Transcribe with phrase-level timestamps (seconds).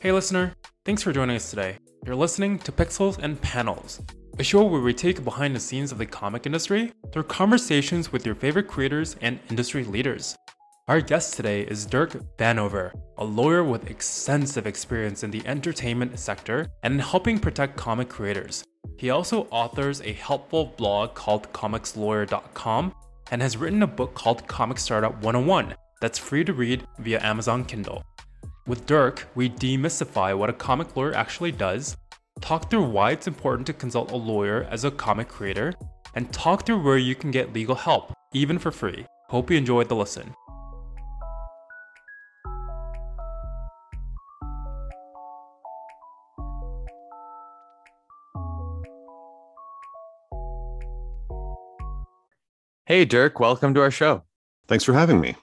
[0.00, 1.76] Hey, listener, thanks for joining us today.
[2.06, 4.00] You're listening to Pixels and Panels,
[4.38, 8.24] a show where we take behind the scenes of the comic industry through conversations with
[8.24, 10.36] your favorite creators and industry leaders.
[10.86, 16.68] Our guest today is Dirk Vanover, a lawyer with extensive experience in the entertainment sector
[16.84, 18.62] and in helping protect comic creators.
[18.98, 22.94] He also authors a helpful blog called comicslawyer.com
[23.32, 27.64] and has written a book called Comic Startup 101 that's free to read via Amazon
[27.64, 28.04] Kindle.
[28.68, 31.96] With Dirk, we demystify what a comic lawyer actually does,
[32.42, 35.72] talk through why it's important to consult a lawyer as a comic creator,
[36.14, 39.06] and talk through where you can get legal help, even for free.
[39.30, 40.34] Hope you enjoyed the listen.
[52.84, 54.24] Hey, Dirk, welcome to our show.
[54.66, 55.36] Thanks for having me.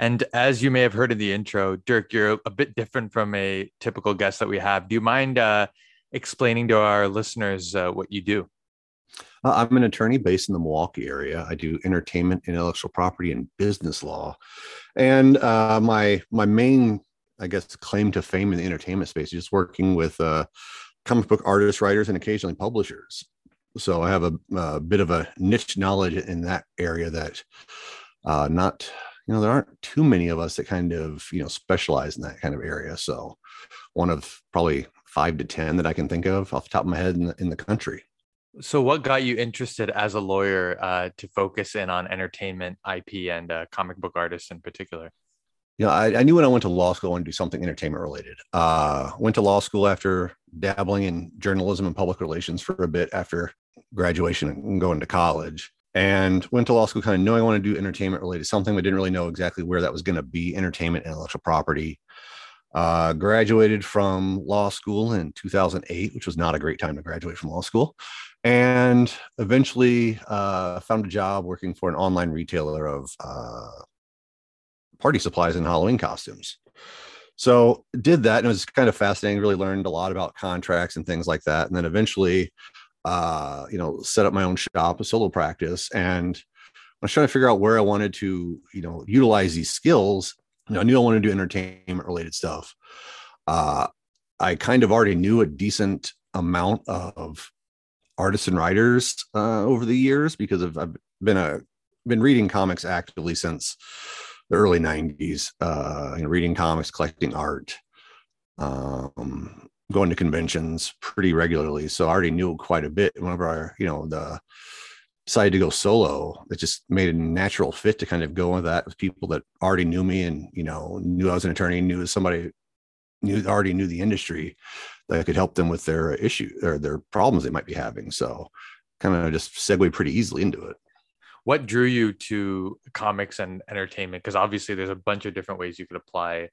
[0.00, 3.34] And as you may have heard in the intro, Dirk, you're a bit different from
[3.34, 4.88] a typical guest that we have.
[4.88, 5.66] Do you mind uh,
[6.10, 8.48] explaining to our listeners uh, what you do?
[9.44, 11.46] Uh, I'm an attorney based in the Milwaukee area.
[11.46, 14.36] I do entertainment, intellectual property, and business law.
[14.96, 17.00] And uh, my my main,
[17.38, 20.46] I guess, claim to fame in the entertainment space is just working with uh,
[21.04, 23.22] comic book artists, writers, and occasionally publishers.
[23.76, 27.44] So I have a, a bit of a niche knowledge in that area that
[28.24, 28.90] uh, not
[29.30, 32.22] you know there aren't too many of us that kind of you know specialize in
[32.22, 32.96] that kind of area.
[32.96, 33.38] So
[33.92, 36.88] one of probably five to ten that i can think of off the top of
[36.88, 38.02] my head in the, in the country.
[38.60, 43.14] So what got you interested as a lawyer uh, to focus in on entertainment ip
[43.30, 45.12] and uh, comic book artists in particular?
[45.78, 47.32] You know, I, I, knew when I went to law school I wanted to do
[47.32, 48.36] something entertainment related.
[48.52, 53.10] Uh, went to law school after dabbling in journalism and public relations for a bit
[53.12, 53.52] after
[53.94, 57.62] graduation and going to college and went to law school kind of knowing I want
[57.62, 60.22] to do entertainment related something, but didn't really know exactly where that was going to
[60.22, 61.98] be entertainment, intellectual property.
[62.72, 67.36] Uh, graduated from law school in 2008, which was not a great time to graduate
[67.36, 67.96] from law school.
[68.44, 73.82] And eventually uh, found a job working for an online retailer of uh,
[75.00, 76.58] party supplies and Halloween costumes.
[77.34, 80.96] So did that and it was kind of fascinating, really learned a lot about contracts
[80.96, 81.66] and things like that.
[81.66, 82.52] And then eventually
[83.04, 87.26] uh, you know, set up my own shop, a solo practice, and I was trying
[87.26, 90.34] to figure out where I wanted to, you know, utilize these skills.
[90.68, 92.74] You know, I knew I wanted to do entertainment related stuff.
[93.46, 93.86] Uh,
[94.38, 97.50] I kind of already knew a decent amount of
[98.18, 101.60] artists and writers uh, over the years because of, I've been a
[102.06, 103.76] been reading comics actively since
[104.48, 107.76] the early 90s uh, you know reading comics collecting art
[108.58, 111.88] um, going to conventions pretty regularly.
[111.88, 113.12] So I already knew quite a bit.
[113.20, 114.40] Whenever I, you know, the
[115.26, 118.64] decided to go solo, it just made a natural fit to kind of go with
[118.64, 121.80] that with people that already knew me and, you know, knew I was an attorney,
[121.80, 122.50] knew somebody
[123.22, 124.56] knew already knew the industry
[125.08, 128.10] that could help them with their issue or their problems they might be having.
[128.10, 128.48] So
[128.98, 130.76] kind of just segue pretty easily into it.
[131.44, 134.22] What drew you to comics and entertainment?
[134.22, 136.48] Because obviously there's a bunch of different ways you could apply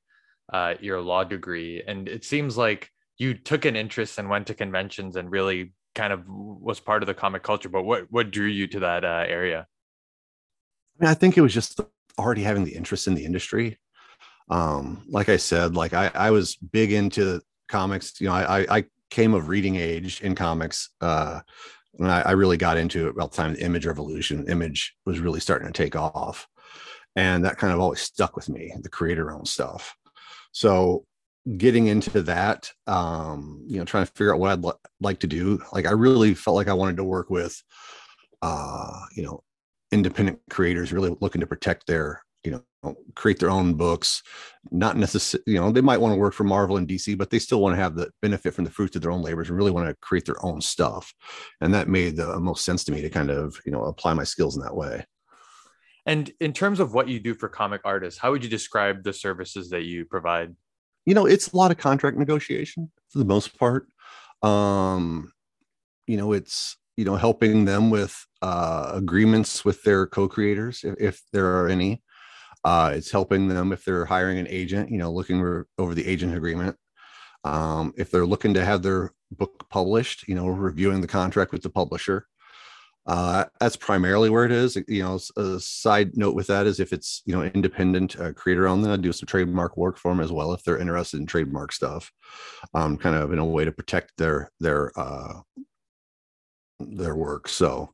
[0.52, 1.84] uh, your law degree.
[1.86, 6.14] And it seems like you took an interest and went to conventions and really kind
[6.14, 7.70] of was part of the comic culture.
[7.70, 9.68] But what what drew you to that uh, area?
[11.00, 11.80] I mean, I think it was just
[12.18, 13.78] already having the interest in the industry.
[14.50, 18.20] Um, like I said, like I, I was big into comics.
[18.22, 20.90] You know, I, I came of reading age in comics.
[21.02, 21.42] Uh,
[22.00, 24.48] and I, I really got into it about the time the image revolution.
[24.50, 26.48] Image was really starting to take off,
[27.16, 28.74] and that kind of always stuck with me.
[28.82, 29.96] The creator owned stuff.
[30.52, 31.06] So
[31.56, 35.28] getting into that um you know trying to figure out what i'd l- like to
[35.28, 35.62] do.
[35.72, 37.62] Like i really felt like i wanted to work with
[38.42, 39.44] uh you know
[39.92, 44.24] independent creators really looking to protect their you know create their own books.
[44.72, 47.40] Not necessarily you know they might want to work for marvel and dc but they
[47.40, 49.72] still want to have the benefit from the fruits of their own labors and really
[49.72, 51.14] want to create their own stuff.
[51.62, 54.24] And that made the most sense to me to kind of you know apply my
[54.24, 55.06] skills in that way.
[56.06, 59.14] And in terms of what you do for comic artists how would you describe the
[59.14, 60.56] services that you provide
[61.08, 63.88] you know, it's a lot of contract negotiation for the most part.
[64.44, 65.32] Um,
[66.06, 71.22] you know, it's you know helping them with uh, agreements with their co-creators if, if
[71.32, 72.04] there are any.
[72.66, 74.92] Uh, it's helping them if they're hiring an agent.
[74.92, 76.76] You know, looking re- over the agent agreement.
[77.46, 81.64] Um, if they're looking to have their book published, you know, reviewing the contract with
[81.64, 82.28] the publisher.
[83.08, 84.76] Uh, that's primarily where it is.
[84.88, 88.68] You know, a side note with that is if it's you know independent uh, creator
[88.68, 91.26] owned, then I do some trademark work for them as well if they're interested in
[91.26, 92.12] trademark stuff,
[92.74, 95.40] um, kind of in a way to protect their their uh,
[96.80, 97.48] their work.
[97.48, 97.94] So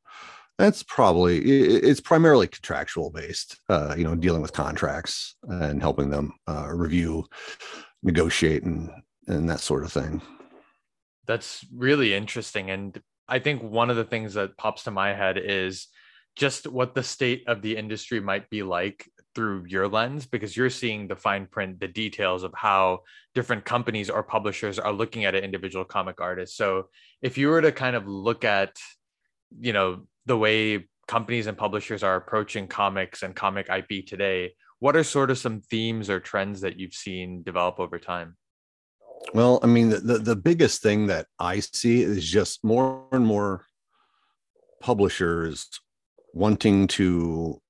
[0.57, 3.60] that's probably it's primarily contractual based.
[3.69, 7.25] Uh, you know, dealing with contracts and helping them uh, review,
[8.01, 8.89] negotiate, and
[9.27, 10.24] and that sort of thing.
[11.27, 12.69] That's really interesting.
[12.69, 13.00] And
[13.33, 15.88] I think one of the things that pops to my head is
[16.35, 20.69] just what the state of the industry might be like through your lens because you're
[20.69, 23.00] seeing the fine print the details of how
[23.33, 26.56] different companies or publishers are looking at an individual comic artist.
[26.56, 26.89] So
[27.24, 28.77] if you were to kind of look at
[29.59, 34.95] you know the way companies and publishers are approaching comics and comic ip today what
[34.95, 38.36] are sort of some themes or trends that you've seen develop over time
[39.34, 43.25] well i mean the, the, the biggest thing that i see is just more and
[43.25, 43.66] more
[44.81, 45.68] publishers
[46.34, 47.62] wanting to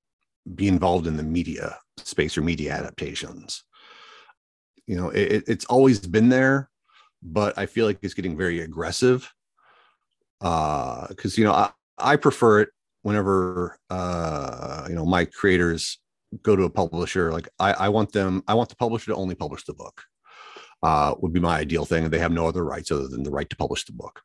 [0.54, 3.62] be involved in the media space or media adaptations.
[4.86, 6.68] You know, it, it's always been there,
[7.22, 9.32] but I feel like it's getting very aggressive.
[10.40, 12.68] Uh, because you know, I, I prefer it
[13.02, 15.98] whenever uh, you know, my creators
[16.42, 17.32] go to a publisher.
[17.32, 20.02] Like I, I want them, I want the publisher to only publish the book.
[20.84, 22.10] Uh, would be my ideal thing.
[22.10, 24.20] They have no other rights other than the right to publish the book.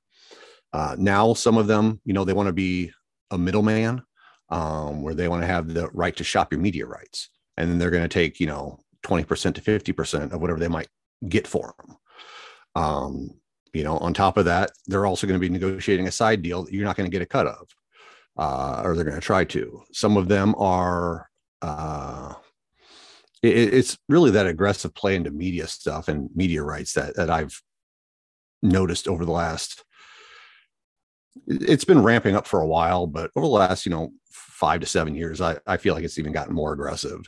[0.73, 2.91] Uh, now, some of them, you know, they want to be
[3.31, 4.03] a middleman
[4.49, 7.29] um, where they want to have the right to shop your media rights.
[7.55, 10.89] And then they're going to take, you know, 20% to 50% of whatever they might
[11.29, 11.95] get for them.
[12.75, 13.29] Um,
[13.71, 16.63] you know, on top of that, they're also going to be negotiating a side deal
[16.63, 17.67] that you're not going to get a cut of,
[18.37, 19.81] uh, or they're going to try to.
[19.93, 21.29] Some of them are,
[21.61, 22.33] uh,
[23.41, 27.61] it, it's really that aggressive play into media stuff and media rights that, that I've
[28.61, 29.83] noticed over the last
[31.47, 34.85] it's been ramping up for a while, but over the last, you know, five to
[34.85, 37.21] seven years, I, I feel like it's even gotten more aggressive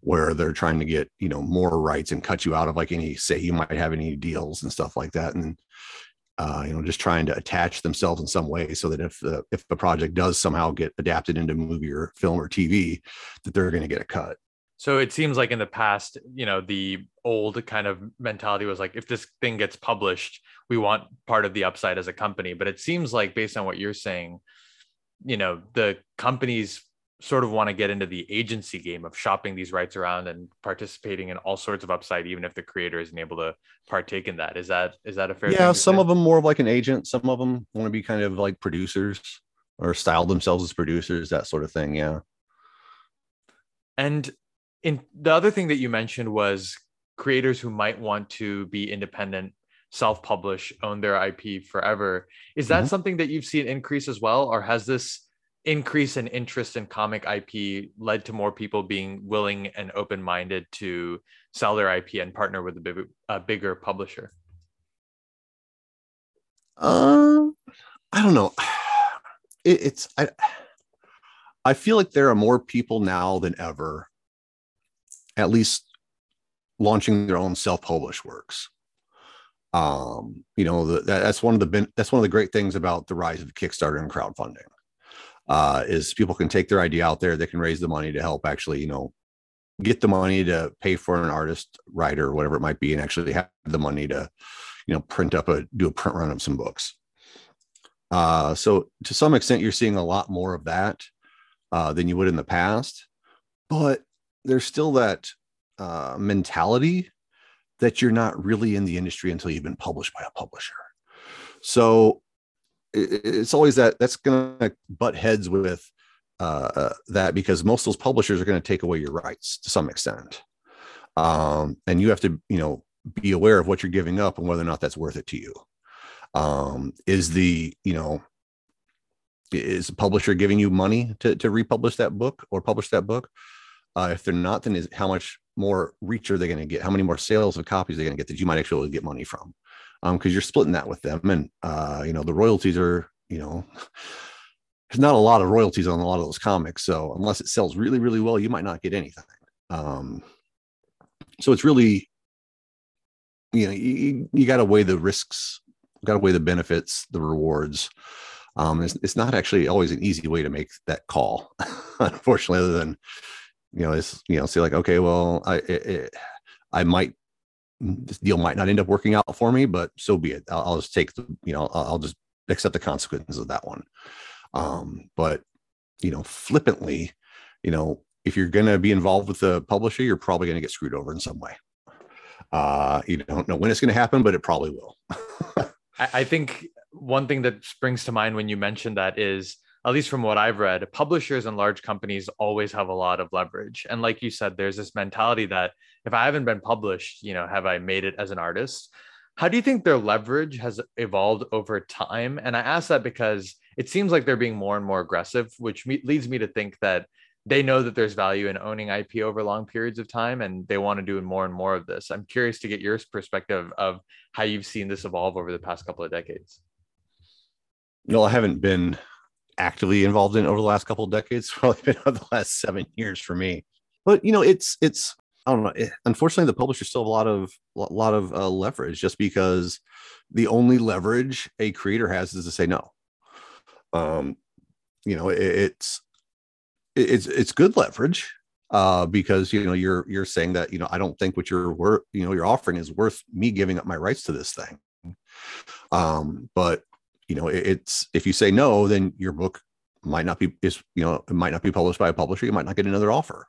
[0.00, 2.92] where they're trying to get, you know, more rights and cut you out of like
[2.92, 5.34] any say you might have any deals and stuff like that.
[5.34, 5.58] And
[6.38, 9.42] uh, you know, just trying to attach themselves in some way so that if the
[9.52, 13.00] if the project does somehow get adapted into movie or film or TV,
[13.44, 14.36] that they're going to get a cut.
[14.82, 18.80] So it seems like in the past, you know, the old kind of mentality was
[18.80, 22.52] like, if this thing gets published, we want part of the upside as a company.
[22.52, 24.40] But it seems like, based on what you're saying,
[25.24, 26.82] you know, the companies
[27.20, 30.48] sort of want to get into the agency game of shopping these rights around and
[30.64, 33.54] participating in all sorts of upside, even if the creator isn't able to
[33.88, 34.56] partake in that.
[34.56, 35.52] Is that is that a fair?
[35.52, 36.00] Yeah, some say?
[36.00, 37.06] of them more of like an agent.
[37.06, 39.20] Some of them want to be kind of like producers
[39.78, 41.94] or style themselves as producers, that sort of thing.
[41.94, 42.18] Yeah.
[43.96, 44.28] And
[44.82, 46.76] in the other thing that you mentioned was
[47.16, 49.52] creators who might want to be independent
[49.90, 52.26] self-publish own their ip forever.
[52.56, 52.86] Is that mm-hmm.
[52.88, 54.48] something that you've seen increase as well?
[54.48, 55.20] Or has this
[55.64, 61.20] increase in interest in comic ip led to more people being willing and open-minded to
[61.52, 62.96] sell their ip and partner with a, big,
[63.28, 64.32] a bigger publisher?
[66.78, 67.54] Um
[68.12, 68.52] i don't know.
[69.64, 70.28] It, it's i
[71.64, 74.08] i feel like there are more people now than ever
[75.36, 75.84] at least
[76.78, 78.68] launching their own self-published works.
[79.72, 83.06] Um, you know, the, that's one of the that's one of the great things about
[83.06, 84.66] the rise of Kickstarter and crowdfunding.
[85.48, 88.20] Uh, is people can take their idea out there, they can raise the money to
[88.20, 89.12] help actually, you know,
[89.82, 93.32] get the money to pay for an artist, writer, whatever it might be, and actually
[93.32, 94.30] have the money to,
[94.86, 96.96] you know, print up a do a print run of some books.
[98.10, 101.02] Uh, so to some extent, you're seeing a lot more of that
[101.72, 103.06] uh, than you would in the past,
[103.70, 104.02] but
[104.44, 105.30] there's still that
[105.78, 107.10] uh, mentality
[107.80, 110.74] that you're not really in the industry until you've been published by a publisher.
[111.62, 112.22] So
[112.92, 115.90] it, it's always that that's going to butt heads with
[116.40, 119.70] uh, that because most of those publishers are going to take away your rights to
[119.70, 120.42] some extent.
[121.16, 122.84] Um, and you have to, you know,
[123.20, 125.36] be aware of what you're giving up and whether or not that's worth it to
[125.36, 125.52] you.
[126.34, 128.22] Um, is the, you know,
[129.52, 133.28] is the publisher giving you money to, to republish that book or publish that book?
[133.94, 136.82] Uh, if they're not, then is how much more reach are they going to get?
[136.82, 138.88] How many more sales of copies are they going to get that you might actually
[138.88, 139.54] get money from?
[140.02, 143.38] Because um, you're splitting that with them, and uh, you know the royalties are, you
[143.38, 143.64] know,
[144.90, 146.84] there's not a lot of royalties on a lot of those comics.
[146.84, 149.24] So unless it sells really, really well, you might not get anything.
[149.70, 150.22] Um,
[151.40, 152.10] so it's really,
[153.52, 155.60] you know, you, you got to weigh the risks,
[156.04, 157.88] got to weigh the benefits, the rewards.
[158.56, 161.52] Um, it's, it's not actually always an easy way to make that call,
[162.00, 162.98] unfortunately, other than
[163.72, 166.14] you know, it's you know, say like, okay, well, I it, it,
[166.72, 167.14] I might
[167.80, 170.44] this deal might not end up working out for me, but so be it.
[170.50, 172.16] I'll, I'll just take the you know, I'll, I'll, just
[172.48, 173.82] accept the consequences of that one.
[174.54, 175.42] Um, but
[176.00, 177.12] you know, flippantly,
[177.62, 180.60] you know, if you're going to be involved with the publisher, you're probably going to
[180.60, 181.56] get screwed over in some way.
[182.52, 184.96] Uh, you don't know when it's going to happen, but it probably will.
[185.98, 190.08] I think one thing that springs to mind when you mentioned that is at least
[190.08, 193.86] from what I've read, publishers and large companies always have a lot of leverage.
[193.90, 195.72] And like you said, there's this mentality that
[196.04, 198.94] if I haven't been published, you know, have I made it as an artist?
[199.36, 202.38] how do you think their leverage has evolved over time?
[202.42, 205.86] And I ask that because it seems like they're being more and more aggressive, which
[205.86, 207.06] me- leads me to think that
[207.44, 210.78] they know that there's value in owning IP over long periods of time and they
[210.78, 212.10] want to do more and more of this.
[212.10, 214.00] I'm curious to get your perspective of
[214.32, 216.60] how you've seen this evolve over the past couple of decades.
[218.06, 218.98] No, I haven't been
[219.62, 221.50] actively involved in over the last couple of decades.
[221.54, 223.64] Probably been over the last seven years for me.
[224.04, 225.14] But you know, it's it's
[225.46, 225.70] I don't know.
[225.70, 229.18] It, unfortunately, the publishers still have a lot of a lot of uh, leverage, just
[229.18, 229.80] because
[230.30, 232.90] the only leverage a creator has is to say no.
[233.92, 234.36] Um,
[235.04, 236.00] you know, it, it's
[236.96, 238.32] it's it's good leverage
[238.70, 241.72] uh, because you know you're you're saying that you know I don't think what you're
[241.72, 244.78] worth you know you're offering is worth me giving up my rights to this thing.
[245.90, 246.82] Um, but
[247.32, 249.62] you know it's if you say no, then your book
[250.02, 252.44] might not be is you know it might not be published by a publisher.
[252.44, 253.48] You might not get another offer.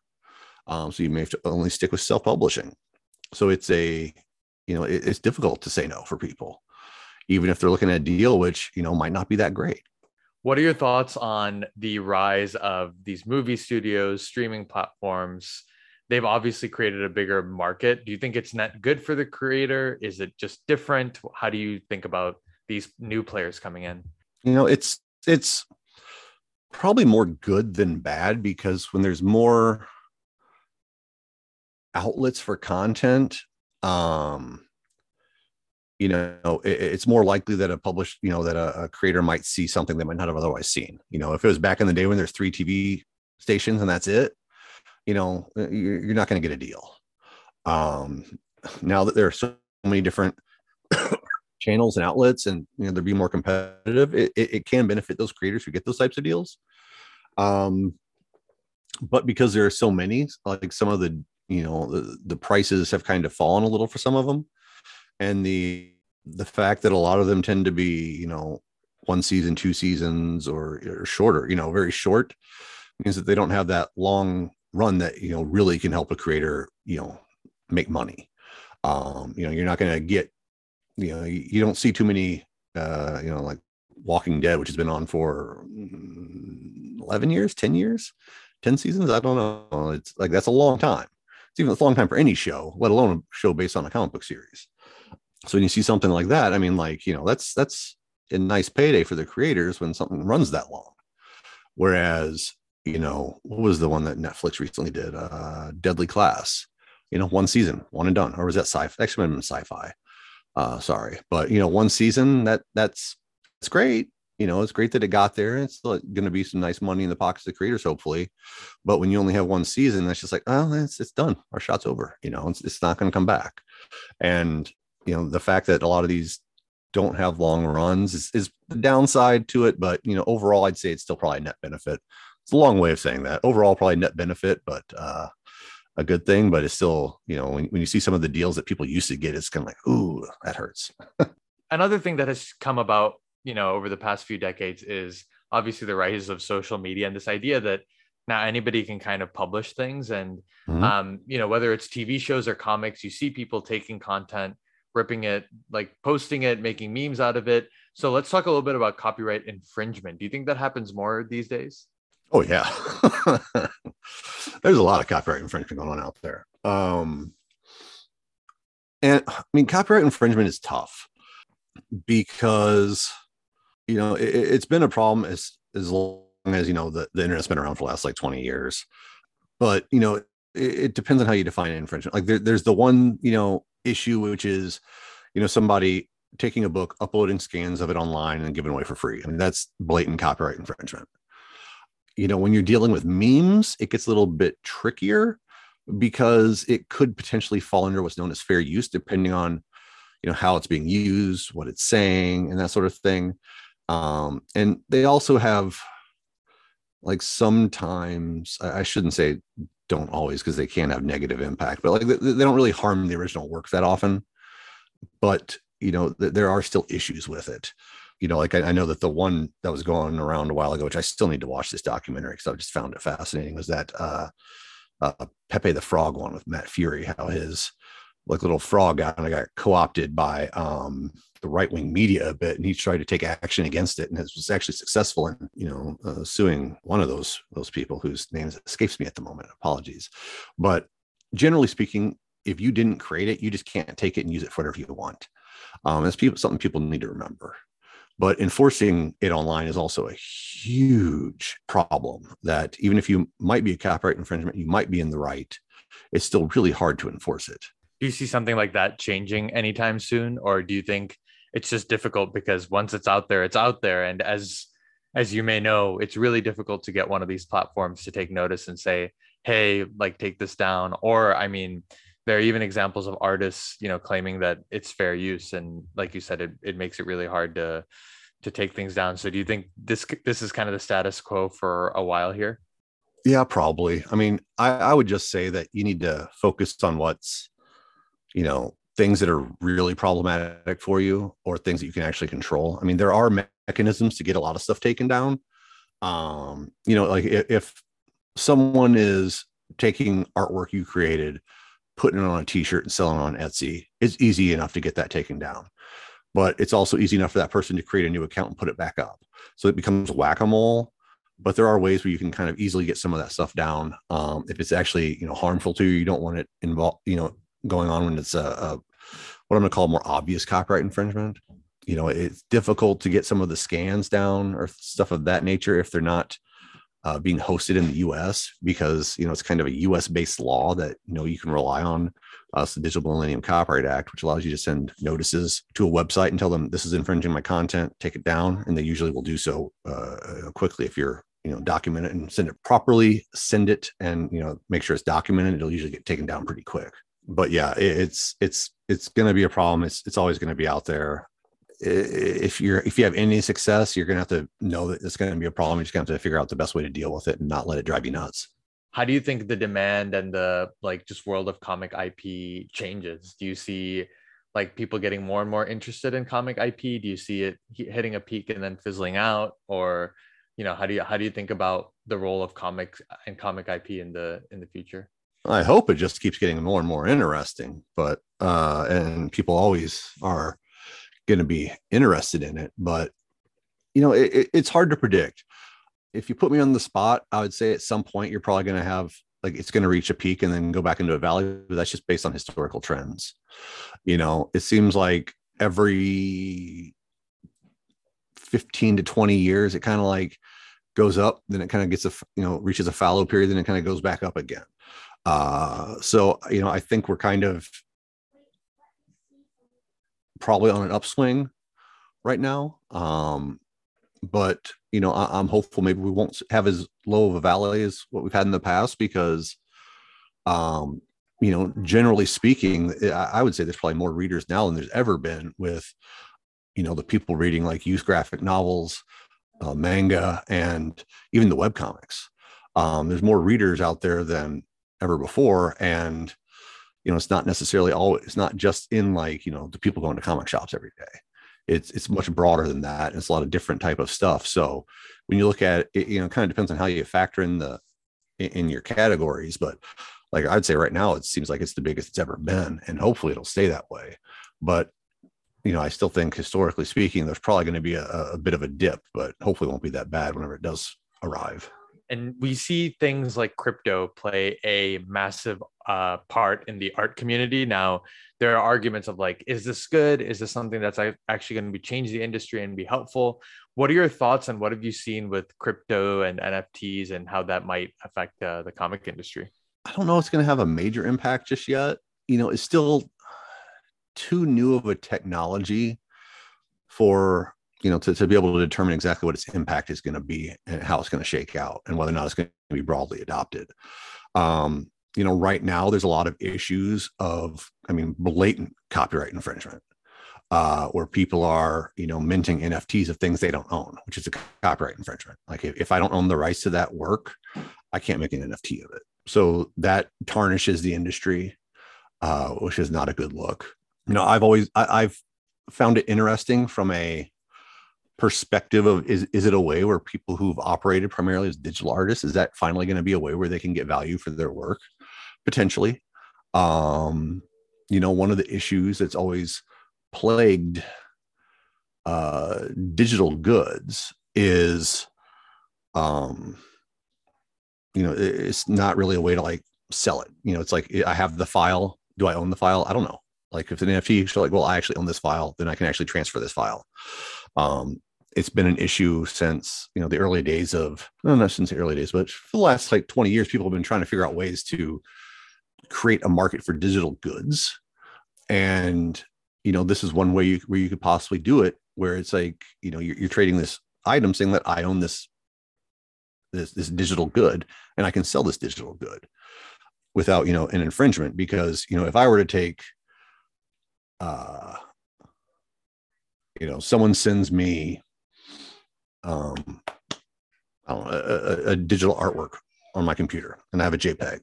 [0.67, 2.73] Um, so you may have to only stick with self publishing.
[3.33, 4.13] So it's a
[4.67, 6.63] you know it, it's difficult to say no for people,
[7.27, 9.81] even if they're looking at a deal which you know might not be that great.
[10.43, 15.63] What are your thoughts on the rise of these movie studios, streaming platforms?
[16.07, 18.05] They've obviously created a bigger market.
[18.05, 19.97] Do you think it's net good for the creator?
[20.01, 21.19] Is it just different?
[21.35, 22.37] How do you think about
[22.73, 24.03] these new players coming in?
[24.43, 25.65] You know, it's it's
[26.71, 29.87] probably more good than bad because when there's more
[31.93, 33.39] outlets for content,
[33.83, 34.65] um,
[35.99, 39.21] you know it, it's more likely that a published you know that a, a, creator
[39.21, 41.79] might see something they might not have otherwise seen you know if it was back
[41.79, 43.03] in the day when there's three tv
[43.37, 44.33] stations and that's it
[45.05, 46.95] you know you're, you're not going to get a deal
[47.65, 48.25] um
[48.81, 50.35] now that there are so many different
[51.63, 55.17] channels and outlets and you know they're being more competitive it, it, it can benefit
[55.17, 56.57] those creators who get those types of deals.
[57.37, 57.93] Um
[59.01, 62.91] but because there are so many like some of the you know the, the prices
[62.91, 64.45] have kind of fallen a little for some of them.
[65.19, 65.91] And the
[66.25, 68.61] the fact that a lot of them tend to be you know
[69.05, 72.33] one season two seasons or, or shorter you know very short
[73.03, 76.15] means that they don't have that long run that you know really can help a
[76.15, 77.19] creator you know
[77.69, 78.29] make money.
[78.83, 80.32] Um you know you're not going to get
[80.97, 82.45] you know you, you, don't see too many
[82.75, 83.59] uh you know like
[84.03, 85.65] walking dead which has been on for
[86.99, 88.13] 11 years 10 years
[88.61, 91.07] 10 seasons i don't know it's like that's a long time
[91.51, 93.89] it's even a long time for any show let alone a show based on a
[93.89, 94.67] comic book series
[95.45, 97.97] so when you see something like that, I mean, like, you know, that's that's
[98.31, 100.91] a nice payday for the creators when something runs that long.
[101.75, 102.53] Whereas,
[102.85, 105.15] you know, what was the one that Netflix recently did?
[105.15, 106.67] Uh Deadly Class.
[107.11, 108.33] You know, one season, one and done.
[108.37, 108.99] Or was that Syfy?
[108.99, 109.91] Actually, Syfy.
[110.55, 111.19] Uh, sorry.
[111.29, 113.17] But you know, one season, that that's
[113.61, 114.09] it's great.
[114.39, 115.57] You know, it's great that it got there.
[115.57, 118.29] It's going to be some nice money in the pockets of the creators, hopefully.
[118.83, 121.37] But when you only have one season, that's just like, oh, it's it's done.
[121.53, 122.17] Our shot's over.
[122.23, 123.61] You know, it's, it's not going to come back.
[124.19, 124.69] And
[125.05, 126.39] you know the fact that a lot of these
[126.91, 130.77] don't have long runs is, is the downside to it but you know overall i'd
[130.77, 131.99] say it's still probably net benefit
[132.43, 135.27] it's a long way of saying that overall probably net benefit but uh
[135.97, 138.27] a good thing but it's still you know when, when you see some of the
[138.27, 140.91] deals that people used to get it's kind of like ooh that hurts
[141.71, 145.85] another thing that has come about you know over the past few decades is obviously
[145.85, 147.81] the rise of social media and this idea that
[148.27, 150.83] now anybody can kind of publish things and mm-hmm.
[150.83, 154.55] um, you know whether it's tv shows or comics you see people taking content
[154.93, 157.69] ripping it, like posting it, making memes out of it.
[157.93, 160.19] So let's talk a little bit about copyright infringement.
[160.19, 161.87] Do you think that happens more these days?
[162.31, 162.69] Oh yeah.
[164.63, 166.45] There's a lot of copyright infringement going on out there.
[166.63, 167.33] Um
[169.01, 171.09] and I mean copyright infringement is tough
[172.05, 173.11] because
[173.87, 177.23] you know it, it's been a problem as as long as you know the, the
[177.23, 178.85] internet's been around for the last like 20 years.
[179.59, 182.13] But you know, it, it depends on how you define infringement.
[182.13, 184.79] Like there, there's the one, you know, issue, which is,
[185.33, 188.95] you know, somebody taking a book, uploading scans of it online and giving away for
[188.95, 189.21] free.
[189.23, 191.07] I mean, that's blatant copyright infringement.
[192.15, 195.39] You know, when you're dealing with memes, it gets a little bit trickier
[195.97, 199.63] because it could potentially fall under what's known as fair use, depending on,
[200.21, 203.33] you know, how it's being used, what it's saying, and that sort of thing.
[203.89, 205.77] Um, and they also have
[207.01, 209.39] like sometimes I shouldn't say
[209.89, 213.15] don't always because they can have negative impact, but like they, don't really harm the
[213.15, 214.25] original work that often.
[215.19, 217.73] But you know, th- there are still issues with it.
[218.19, 220.73] You know, like I, I, know that the one that was going around a while
[220.73, 223.55] ago, which I still need to watch this documentary because I just found it fascinating,
[223.55, 224.29] was that uh,
[225.01, 227.71] uh, Pepe the Frog one with Matt Furie, how his
[228.27, 232.65] like little frog got, got co-opted by um, the right wing media a bit, and
[232.65, 235.97] he tried to take action against it, and it was actually successful in you know
[236.05, 239.49] uh, suing one of those those people whose name escapes me at the moment.
[239.61, 240.09] Apologies,
[240.57, 240.87] but
[241.33, 244.51] generally speaking, if you didn't create it, you just can't take it and use it
[244.51, 245.27] for whatever you want.
[245.85, 247.55] Um, it's people something people need to remember.
[248.19, 252.35] But enforcing it online is also a huge problem.
[252.43, 255.57] That even if you might be a copyright infringement, you might be in the right.
[256.11, 257.63] It's still really hard to enforce it.
[257.99, 261.17] Do you see something like that changing anytime soon, or do you think
[261.53, 264.67] it's just difficult because once it's out there, it's out there, and as
[265.15, 268.31] as you may know, it's really difficult to get one of these platforms to take
[268.31, 269.11] notice and say,
[269.43, 271.83] "Hey, like take this down." Or, I mean,
[272.25, 276.15] there are even examples of artists you know claiming that it's fair use and like
[276.15, 277.83] you said it, it makes it really hard to
[278.43, 279.17] to take things down.
[279.17, 282.31] So do you think this this is kind of the status quo for a while
[282.31, 282.59] here?
[283.25, 284.03] Yeah probably.
[284.11, 287.49] I mean i i would just say that you need to focus on what's
[288.33, 292.27] you know things that are really problematic for you or things that you can actually
[292.27, 292.79] control.
[292.81, 295.39] I mean there are mechanisms to get a lot of stuff taken down.
[296.01, 297.83] Um you know like if, if
[298.35, 299.45] someone is
[299.77, 301.39] taking artwork you created
[301.95, 305.09] putting it on a t-shirt and selling on Etsy, it's easy enough to get that
[305.09, 305.67] taken down.
[306.33, 308.69] But it's also easy enough for that person to create a new account and put
[308.69, 309.19] it back up.
[309.55, 310.91] So it becomes whack-a-mole.
[311.39, 313.53] But there are ways where you can kind of easily get some of that stuff
[313.53, 313.95] down.
[314.09, 317.15] Um, if it's actually you know harmful to you, you don't want it involved, you
[317.15, 317.35] know,
[317.67, 318.79] going on when it's a, a
[319.47, 321.39] what I'm going to call more obvious copyright infringement.
[321.85, 325.43] You know, it's difficult to get some of the scans down or stuff of that
[325.43, 326.37] nature if they're not
[327.03, 328.51] uh, being hosted in the U.S.
[328.63, 330.07] because you know it's kind of a U.S.
[330.07, 332.13] based law that you know you can rely on.
[332.55, 336.27] Uh, the Digital Millennium Copyright Act, which allows you to send notices to a website
[336.27, 339.23] and tell them this is infringing my content, take it down, and they usually will
[339.23, 340.17] do so uh,
[340.53, 344.39] quickly if you're you know document it and send it properly, send it and you
[344.39, 345.55] know make sure it's documented.
[345.55, 346.93] It'll usually get taken down pretty quick.
[347.27, 349.83] But yeah, it's it's it's going to be a problem.
[349.83, 351.27] It's it's always going to be out there
[351.79, 355.35] if you're if you have any success, you're gonna have to know that it's gonna
[355.35, 355.79] be a problem.
[355.79, 357.49] You're just gonna have to figure out the best way to deal with it and
[357.49, 358.49] not let it drive you nuts.
[358.91, 363.35] How do you think the demand and the like just world of comic IP changes?
[363.39, 364.05] Do you see
[364.53, 367.01] like people getting more and more interested in comic IP?
[367.01, 370.13] Do you see it hitting a peak and then fizzling out, or
[370.57, 373.37] you know how do you how do you think about the role of comics and
[373.37, 375.09] comic IP in the in the future?
[375.45, 380.09] I hope it just keeps getting more and more interesting, but uh, and people always
[380.21, 380.57] are
[381.27, 382.71] going to be interested in it.
[382.77, 383.11] But
[383.93, 385.43] you know, it, it's hard to predict.
[386.13, 388.63] If you put me on the spot, I would say at some point you're probably
[388.63, 391.13] going to have like it's going to reach a peak and then go back into
[391.13, 391.57] a valley.
[391.67, 393.35] But that's just based on historical trends.
[394.05, 396.95] You know, it seems like every
[398.37, 400.37] 15 to 20 years, it kind of like
[400.95, 403.57] goes up, then it kind of gets a you know reaches a fallow period, then
[403.57, 404.63] it kind of goes back up again.
[405.25, 407.67] Uh, so you know, I think we're kind of
[410.43, 411.49] probably on an upswing
[412.25, 412.77] right now.
[412.91, 413.61] Um,
[414.21, 417.81] but you know, I, am hopeful maybe we won't have as low of a valley
[417.81, 419.55] as what we've had in the past because,
[420.45, 421.01] um,
[421.41, 424.89] you know, generally speaking, I, I would say there's probably more readers now than there's
[424.89, 425.93] ever been with,
[426.75, 429.03] you know, the people reading like youth graphic novels,
[429.61, 432.29] uh, manga, and even the web comics.
[432.75, 434.63] Um, there's more readers out there than
[435.01, 436.35] ever before, and
[437.03, 440.01] you know it's not necessarily all it's not just in like you know the people
[440.01, 441.19] going to comic shops every day.
[441.67, 444.45] It's it's much broader than that it's a lot of different type of stuff.
[444.45, 444.85] So
[445.27, 447.41] when you look at it you know it kind of depends on how you factor
[447.41, 447.79] in the
[448.39, 449.77] in your categories but
[450.31, 452.99] like i'd say right now it seems like it's the biggest it's ever been and
[452.99, 454.17] hopefully it'll stay that way.
[454.61, 454.89] But
[455.63, 458.53] you know i still think historically speaking there's probably going to be a, a bit
[458.53, 461.69] of a dip but hopefully won't be that bad whenever it does arrive.
[462.09, 467.65] And we see things like crypto play a massive uh, part in the art community.
[467.65, 468.03] Now,
[468.39, 470.21] there are arguments of like, is this good?
[470.21, 473.41] Is this something that's actually going to be change the industry and be helpful?
[473.75, 477.43] What are your thoughts on what have you seen with crypto and NFTs and how
[477.43, 479.51] that might affect uh, the comic industry?
[479.85, 481.97] I don't know it's going to have a major impact just yet.
[482.27, 483.09] You know, it's still
[484.15, 485.99] too new of a technology
[486.87, 490.13] for you know, to, to be able to determine exactly what its impact is going
[490.13, 492.49] to be and how it's going to shake out and whether or not it's going
[492.69, 493.69] to be broadly adopted.
[494.35, 499.33] Um, you know, right now there's a lot of issues of, I mean, blatant copyright
[499.33, 499.83] infringement,
[500.51, 504.27] uh, where people are, you know, minting NFTs of things they don't own, which is
[504.27, 505.37] a copyright infringement.
[505.47, 507.33] Like if, if I don't own the rights to that work,
[507.91, 509.03] I can't make an NFT of it.
[509.27, 511.57] So that tarnishes the industry,
[512.21, 513.73] uh, which is not a good look.
[514.07, 515.17] You know, I've always I, I've
[515.69, 517.31] found it interesting from a
[518.17, 522.23] perspective of is is it a way where people who've operated primarily as digital artists
[522.23, 524.51] is that finally going to be a way where they can get value for their
[524.51, 524.79] work
[525.45, 526.01] potentially.
[526.53, 527.41] Um
[527.89, 529.61] you know one of the issues that's always
[530.11, 530.83] plagued
[532.05, 535.07] uh digital goods is
[535.95, 536.57] um
[537.93, 540.29] you know it's not really a way to like sell it.
[540.43, 541.99] You know it's like i have the file.
[542.17, 542.85] Do i own the file?
[542.87, 543.19] I don't know.
[543.53, 545.85] Like if an NFT, you're like, well, I actually own this file, then I can
[545.85, 546.85] actually transfer this file.
[547.55, 548.01] Um,
[548.35, 551.77] it's been an issue since you know the early days of no, not since the
[551.77, 554.25] early days, but for the last like 20 years, people have been trying to figure
[554.25, 555.01] out ways to
[555.89, 557.79] create a market for digital goods.
[558.49, 559.23] And
[559.63, 562.33] you know, this is one way you, where you could possibly do it, where it's
[562.33, 565.29] like, you know, you're, you're trading this item saying that I own this
[566.51, 567.65] this this digital good
[567.97, 569.27] and I can sell this digital good
[570.13, 572.81] without you know an infringement because you know if I were to take
[574.19, 574.75] uh
[576.61, 578.01] you know someone sends me
[579.23, 579.81] um
[580.85, 582.57] I don't know a, a digital artwork
[582.93, 584.41] on my computer and I have a JPEG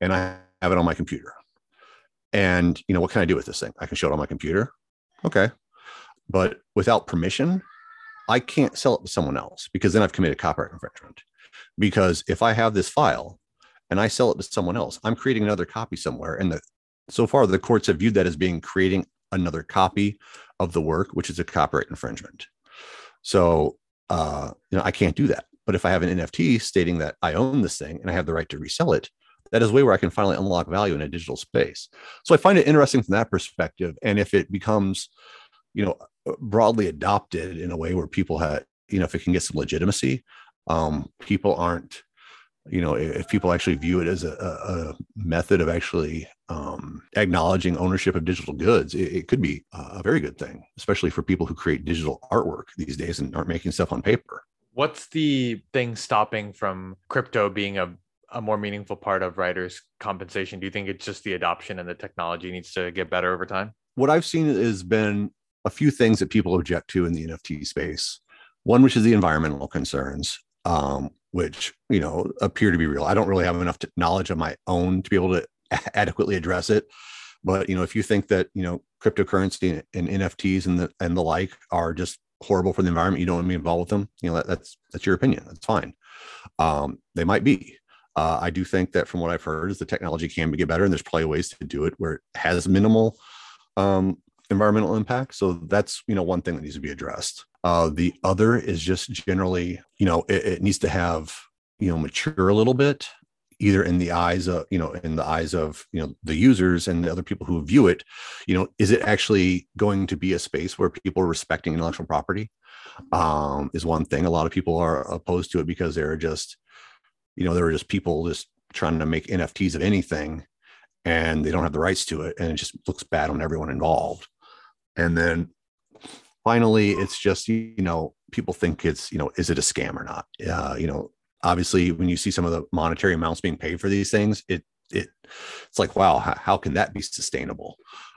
[0.00, 1.32] and I have it on my computer
[2.32, 4.18] and you know what can I do with this thing I can show it on
[4.18, 4.72] my computer
[5.24, 5.50] okay
[6.28, 7.62] but without permission
[8.28, 11.22] I can't sell it to someone else because then I've committed copyright infringement.
[11.78, 13.40] Because if I have this file
[13.90, 16.34] and I sell it to someone else, I'm creating another copy somewhere.
[16.34, 16.60] And the,
[17.08, 20.18] so far, the courts have viewed that as being creating another copy
[20.60, 22.46] of the work, which is a copyright infringement.
[23.22, 23.78] So,
[24.10, 25.46] uh, you know, I can't do that.
[25.64, 28.26] But if I have an NFT stating that I own this thing and I have
[28.26, 29.08] the right to resell it,
[29.52, 31.88] that is way where I can finally unlock value in a digital space.
[32.24, 33.96] So I find it interesting from that perspective.
[34.02, 35.08] And if it becomes,
[35.74, 35.96] you know,
[36.38, 39.58] broadly adopted in a way where people have, you know, if it can get some
[39.58, 40.24] legitimacy,
[40.66, 42.02] um, people aren't,
[42.70, 47.76] you know, if people actually view it as a, a method of actually um, acknowledging
[47.78, 51.46] ownership of digital goods, it, it, could be a very good thing, especially for people
[51.46, 54.44] who create digital artwork these days and aren't making stuff on paper.
[54.72, 57.94] What's the thing stopping from crypto being a
[58.32, 60.60] a more meaningful part of writers' compensation?
[60.60, 63.46] Do you think it's just the adoption and the technology needs to get better over
[63.46, 63.72] time?
[63.94, 65.30] What I've seen has been
[65.64, 68.20] a few things that people object to in the NFT space.
[68.64, 73.04] One, which is the environmental concerns, um, which you know appear to be real.
[73.04, 75.46] I don't really have enough knowledge of my own to be able to
[75.94, 76.86] adequately address it.
[77.44, 81.16] But you know, if you think that you know cryptocurrency and, NFTs and the and
[81.16, 83.88] the like are just horrible for the environment, you don't want to be involved with
[83.90, 84.08] them.
[84.22, 85.44] You know, that, that's that's your opinion.
[85.46, 85.94] That's fine.
[86.58, 87.76] Um, they might be.
[88.18, 90.82] Uh, I do think that from what I've heard is the technology can get better,
[90.82, 93.16] and there's probably ways to do it where it has minimal
[93.76, 94.18] um,
[94.50, 95.36] environmental impact.
[95.36, 97.46] So that's you know one thing that needs to be addressed.
[97.62, 101.32] Uh, the other is just generally, you know, it, it, needs to have
[101.78, 103.08] you know mature a little bit,
[103.60, 106.88] either in the eyes of you know in the eyes of you know the users
[106.88, 108.02] and the other people who view it.
[108.48, 112.06] You know, is it actually going to be a space where people are respecting intellectual
[112.06, 112.50] property?
[113.12, 114.26] Um, is one thing.
[114.26, 116.56] A lot of people are opposed to it because they're just,
[117.38, 120.44] you know, there are just people just trying to make NFTs of anything
[121.04, 123.70] and they don't have the rights to it and it just looks bad on everyone
[123.70, 124.26] involved.
[124.96, 125.50] And then
[126.42, 130.02] finally it's just you know people think it's you know is it a scam or
[130.02, 130.26] not?
[130.44, 131.12] Uh, you know
[131.44, 134.64] obviously when you see some of the monetary amounts being paid for these things it
[134.92, 135.08] it
[135.68, 137.76] it's like wow how, how can that be sustainable?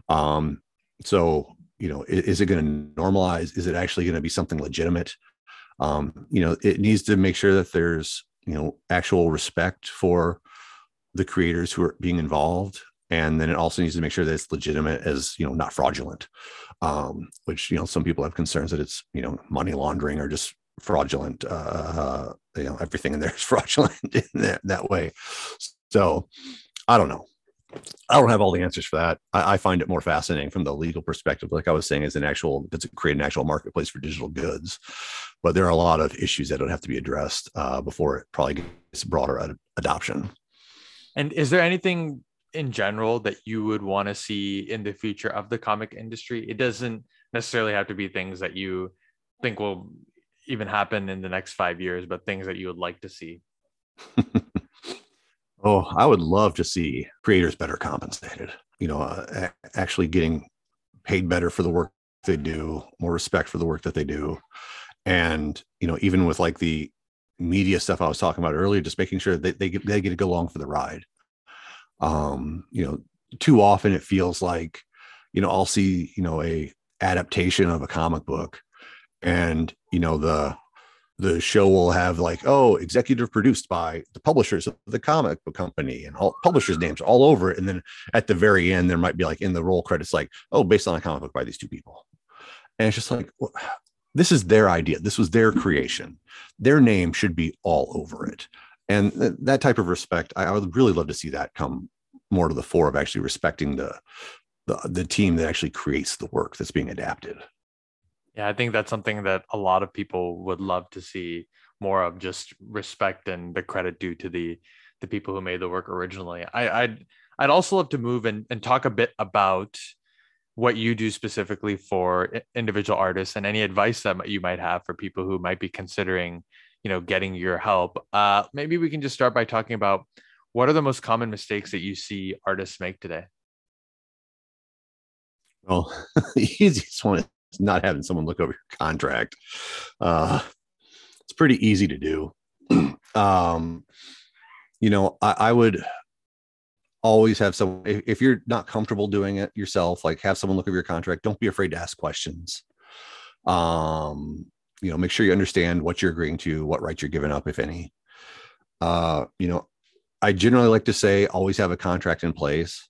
[0.09, 0.63] Um
[1.05, 3.55] so you know is, is it going to normalize?
[3.55, 5.13] Is it actually going to be something legitimate?
[5.79, 10.41] Um you know it needs to make sure that there's you know actual respect for
[11.13, 12.79] the creators who are being involved.
[13.09, 15.73] And then it also needs to make sure that it's legitimate as you know not
[15.73, 16.29] fraudulent
[16.81, 20.27] um, which you know some people have concerns that it's you know money laundering or
[20.27, 25.11] just fraudulent uh, you know everything in there is fraudulent in that, that way.
[25.89, 26.27] So
[26.87, 27.25] i don't know
[28.09, 30.63] i don't have all the answers for that I, I, find it more fascinating from
[30.63, 33.89] the legal perspective like i was saying as an actual it create an actual marketplace
[33.89, 34.79] for digital goods
[35.43, 38.17] but there are a lot of issues that would have to be addressed uh, before
[38.17, 40.29] it probably gets broader ad- adoption
[41.15, 45.29] and is there anything in general that you would want to see in the future
[45.29, 46.49] of the comic industry?
[46.49, 47.03] It doesn't
[47.33, 48.91] necessarily have to be things that you
[49.41, 49.89] think will
[50.47, 53.41] even happen in the next five years, but things that you would like to see.
[55.63, 58.51] oh, I would love to see creators better compensated.
[58.79, 60.47] You know, uh, actually getting
[61.05, 61.91] paid better for the work
[62.25, 64.37] they do, more respect for the work that they do,
[65.05, 66.91] and you know, even with like the
[67.39, 70.15] media stuff I was talking about earlier, just making sure that they they get to
[70.15, 71.03] go along for the ride
[71.99, 72.99] um you know
[73.39, 74.81] too often it feels like
[75.33, 76.71] you know i'll see you know a
[77.01, 78.61] adaptation of a comic book
[79.21, 80.55] and you know the
[81.21, 85.53] the show will have like oh executive produced by the publishers of the comic book
[85.53, 87.81] company and all publishers names all over it and then
[88.15, 90.87] at the very end there might be like in the roll credits like oh based
[90.87, 92.05] on a comic book by these two people.
[92.79, 93.51] And it's just like well,
[94.15, 94.99] this is their idea.
[94.99, 96.17] This was their creation.
[96.57, 98.47] Their name should be all over it.
[98.89, 101.87] And th- that type of respect I, I, would really love to see that come
[102.31, 103.93] more to the fore of actually respecting the,
[104.65, 107.37] the the team that actually creates the work that's being adapted
[108.35, 111.47] yeah i think that's something that a lot of people would love to see
[111.79, 114.59] more of just respect and the credit due to the
[115.01, 116.97] the people who made the work originally i i
[117.41, 119.75] I'd also love to move and, and talk a bit about
[120.53, 124.93] what you do specifically for individual artists and any advice that you might have for
[124.93, 126.43] people who might be considering,
[126.83, 128.05] you know, getting your help.
[128.13, 130.05] Uh, maybe we can just start by talking about
[130.53, 133.25] what are the most common mistakes that you see artists make today?
[135.63, 135.91] Well,
[136.35, 137.25] the easiest one
[137.59, 139.35] not having someone look over your contract.
[139.99, 140.41] Uh,
[141.21, 142.31] it's pretty easy to do.
[143.15, 143.83] um,
[144.79, 145.83] you know, I, I, would
[147.03, 150.67] always have some, if, if, you're not comfortable doing it yourself, like have someone look
[150.67, 151.23] over your contract.
[151.23, 152.63] Don't be afraid to ask questions.
[153.45, 154.45] Um,
[154.81, 157.47] you know, make sure you understand what you're agreeing to, what rights you're giving up,
[157.47, 157.93] if any.
[158.79, 159.67] Uh, you know,
[160.21, 162.87] I generally like to say always have a contract in place.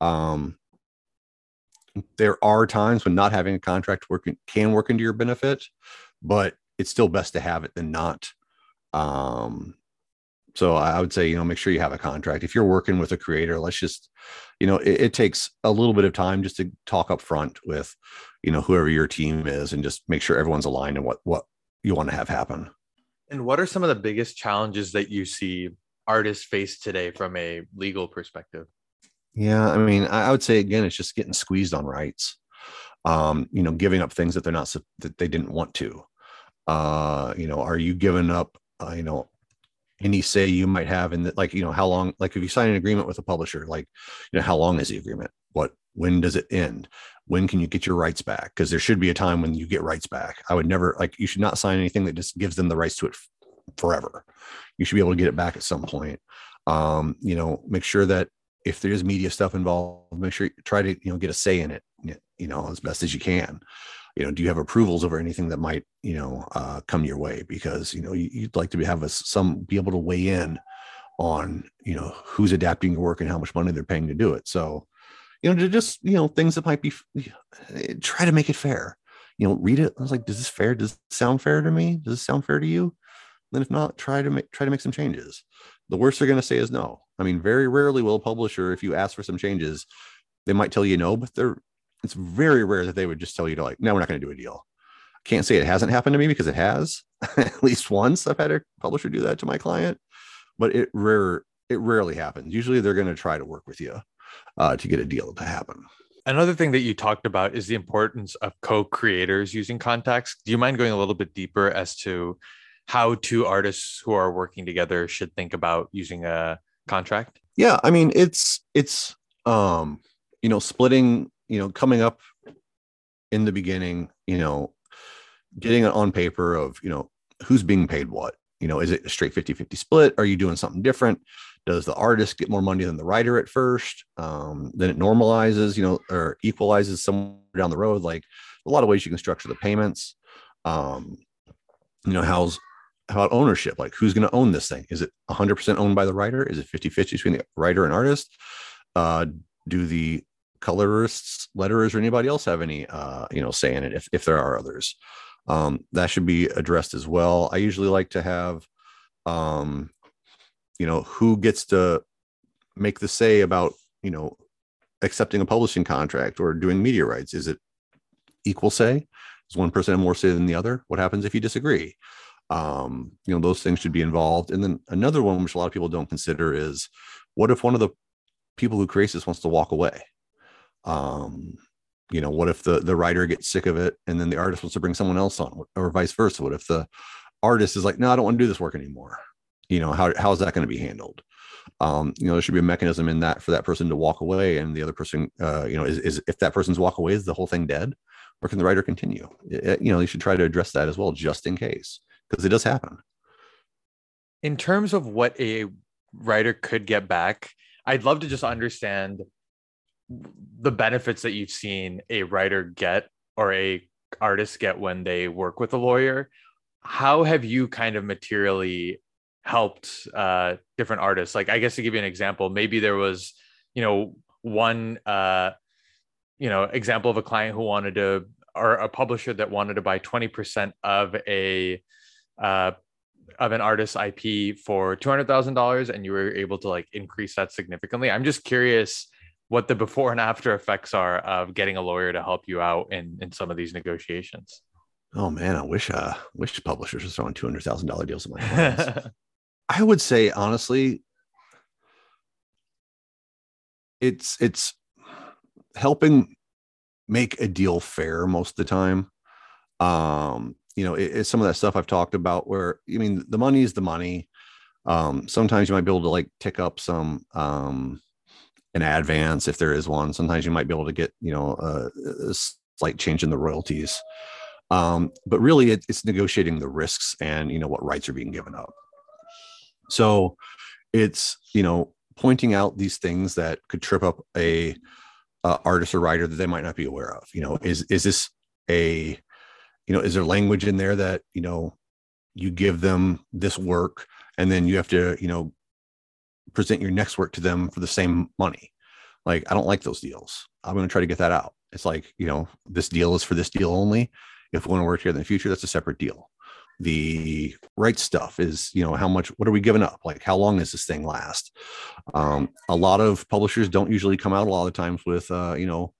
[0.00, 0.56] Um,
[2.18, 5.64] there are times when not having a contract working can work into your benefit,
[6.22, 8.28] but it's still best to have it than not.
[8.92, 9.74] Um,
[10.54, 12.42] so I would say, you know, make sure you have a contract.
[12.42, 14.08] If you're working with a creator, let's just,
[14.58, 17.58] you know, it, it, takes a little bit of time just to talk up front
[17.66, 17.94] with,
[18.42, 21.44] you know, whoever your team is and just make sure everyone's aligned in what what
[21.82, 22.70] you want to have happen.
[23.30, 25.70] And what are some of the biggest challenges that you see
[26.06, 28.66] artists face today from a legal perspective?
[29.36, 32.38] Yeah, I mean, I would say again, it's just getting squeezed on rights.
[33.04, 36.02] Um, you know, giving up things that they're not that they didn't want to.
[36.66, 38.56] Uh, you know, are you giving up?
[38.80, 39.28] Uh, you know,
[40.00, 42.14] any say you might have in that, like, you know, how long?
[42.18, 43.86] Like, if you sign an agreement with a publisher, like,
[44.32, 45.30] you know, how long is the agreement?
[45.52, 45.72] What?
[45.94, 46.88] When does it end?
[47.26, 48.52] When can you get your rights back?
[48.54, 50.42] Because there should be a time when you get rights back.
[50.48, 52.96] I would never like you should not sign anything that just gives them the rights
[52.96, 53.16] to it
[53.76, 54.24] forever.
[54.78, 56.20] You should be able to get it back at some point.
[56.66, 58.28] Um, you know, make sure that
[58.66, 61.60] if there's media stuff involved, make sure you try to you know get a say
[61.60, 61.82] in it.
[62.38, 63.60] You know, as best as you can.
[64.14, 67.16] You know, do you have approvals over anything that might you know uh, come your
[67.16, 67.44] way?
[67.48, 70.58] Because you know you, would like to be, have some be able to weigh in
[71.18, 74.34] on you know who's adapting your work and how much money they're paying to do
[74.34, 74.48] it.
[74.48, 74.86] So
[75.42, 76.92] you know, to just you know things that might be
[78.00, 78.98] try to make it fair.
[79.38, 79.94] You know, read it.
[79.98, 80.74] I was like, does this fair?
[80.74, 82.00] Does it sound fair to me?
[82.02, 82.94] Does it sound fair to you?
[83.52, 85.44] Then if not, try to make try to make some changes.
[85.88, 87.00] The worst they're going to say is no.
[87.18, 89.86] I mean, very rarely will a publisher, if you ask for some changes,
[90.44, 91.56] they might tell you no, but they're
[92.02, 94.20] it's very rare that they would just tell you to like, no, we're not going
[94.20, 94.64] to do a deal.
[95.16, 97.02] I can't say it hasn't happened to me because it has.
[97.36, 99.98] At least once I've had a publisher do that to my client,
[100.58, 102.54] but it rare it rarely happens.
[102.54, 104.00] Usually they're going to try to work with you
[104.56, 105.84] uh, to get a deal to happen.
[106.26, 110.36] Another thing that you talked about is the importance of co-creators using contacts.
[110.44, 112.38] Do you mind going a little bit deeper as to
[112.86, 117.40] how two artists who are working together should think about using a contract?
[117.56, 120.00] Yeah, I mean it's it's um
[120.42, 122.20] you know splitting, you know, coming up
[123.32, 124.72] in the beginning, you know,
[125.58, 127.10] getting it on paper of, you know,
[127.44, 128.36] who's being paid what.
[128.60, 130.14] You know, is it a straight 50-50 split?
[130.16, 131.20] Are you doing something different?
[131.66, 134.04] Does the artist get more money than the writer at first?
[134.16, 138.02] Um, then it normalizes, you know, or equalizes somewhere down the road.
[138.02, 138.22] Like
[138.66, 140.16] a lot of ways you can structure the payments.
[140.64, 141.18] Um,
[142.06, 142.60] you know, how's how
[143.08, 143.78] about ownership?
[143.78, 144.86] Like who's going to own this thing?
[144.90, 146.42] Is it 100% owned by the writer?
[146.42, 148.36] Is it 50 50 between the writer and artist?
[148.94, 149.26] Uh,
[149.68, 150.22] do the
[150.60, 154.24] colorists, letterers, or anybody else have any, uh, you know, say in it if, if
[154.24, 154.96] there are others?
[155.48, 157.48] Um, that should be addressed as well.
[157.52, 158.66] I usually like to have,
[159.26, 159.90] um,
[160.78, 162.02] you know, who gets to
[162.74, 164.36] make the say about, you know,
[165.02, 167.34] accepting a publishing contract or doing media rights?
[167.34, 167.58] Is it
[168.44, 169.06] equal say?
[169.50, 170.84] Is one person more say than the other?
[170.88, 171.96] What happens if you disagree?
[172.50, 174.50] Um, you know those things should be involved.
[174.50, 176.88] And then another one which a lot of people don't consider is
[177.34, 177.90] what if one of the
[178.56, 180.00] people who creates this wants to walk away?
[180.84, 181.56] Um,
[182.10, 184.62] you know what if the the writer gets sick of it and then the artist
[184.62, 186.42] wants to bring someone else on or vice versa?
[186.42, 186.86] What if the
[187.42, 189.18] artist is like no i don't want to do this work anymore.
[189.68, 191.22] You know how, how is that going to be handled?
[191.80, 194.20] Um, you know there should be a mechanism in that for that person to walk
[194.20, 197.12] away and the other person uh, you know is, is if that person's walk away
[197.14, 197.94] is the whole thing dead?
[198.42, 199.28] Or can the writer continue?
[199.50, 202.44] It, you know you should try to address that as well just in case because
[202.44, 202.98] it does happen.
[204.42, 205.66] In terms of what a
[206.12, 207.50] writer could get back,
[207.84, 209.22] I'd love to just understand
[210.08, 213.86] the benefits that you've seen a writer get or a
[214.20, 216.30] artist get when they work with a lawyer.
[216.80, 219.02] How have you kind of materially
[219.42, 221.34] helped uh, different artists?
[221.34, 223.34] Like, I guess to give you an example, maybe there was,
[223.74, 225.50] you know, one, uh,
[226.38, 229.82] you know, example of a client who wanted to, or a publisher that wanted to
[229.82, 231.82] buy 20% of a
[232.42, 232.72] uh,
[233.38, 236.86] of an artist's IP for two hundred thousand dollars, and you were able to like
[236.92, 238.10] increase that significantly.
[238.10, 239.08] I'm just curious
[239.48, 242.92] what the before and after effects are of getting a lawyer to help you out
[242.92, 244.62] in in some of these negotiations.
[245.14, 248.32] Oh man, I wish uh wish publishers were throwing two hundred thousand dollar deals in
[248.32, 249.08] my hands.
[249.68, 251.02] I would say honestly,
[254.00, 254.74] it's it's
[255.74, 256.34] helping
[257.08, 259.10] make a deal fair most of the time.
[259.78, 263.24] Um, you know, it, it's some of that stuff I've talked about where I mean
[263.28, 264.28] the money is the money.
[264.84, 268.00] Um, sometimes you might be able to like tick up some um
[268.74, 270.12] an advance if there is one.
[270.12, 272.34] Sometimes you might be able to get, you know, a, a
[272.76, 273.98] slight change in the royalties.
[274.70, 278.32] Um, but really it, it's negotiating the risks and you know what rights are being
[278.32, 278.72] given up.
[279.88, 280.36] So
[280.92, 284.76] it's you know pointing out these things that could trip up a,
[285.64, 287.28] artist or writer that they might not be aware of.
[287.32, 288.30] You know, is is this
[288.68, 289.16] a
[289.86, 291.76] you know is there language in there that you know
[292.34, 295.52] you give them this work and then you have to you know
[296.52, 298.72] present your next work to them for the same money?
[299.24, 300.48] Like i don't like those deals.
[300.62, 301.54] I'm going to try to get that out.
[301.72, 304.10] It's like you know this deal is for this deal only.
[304.52, 306.30] If we want to work together in the future that's a separate deal.
[306.78, 310.00] The right stuff is you know how much what are we giving up?
[310.04, 311.56] Like how long does this thing last?
[312.14, 315.54] Um, a lot of publishers don't usually come out a lot of times with uh,
[315.58, 315.94] you know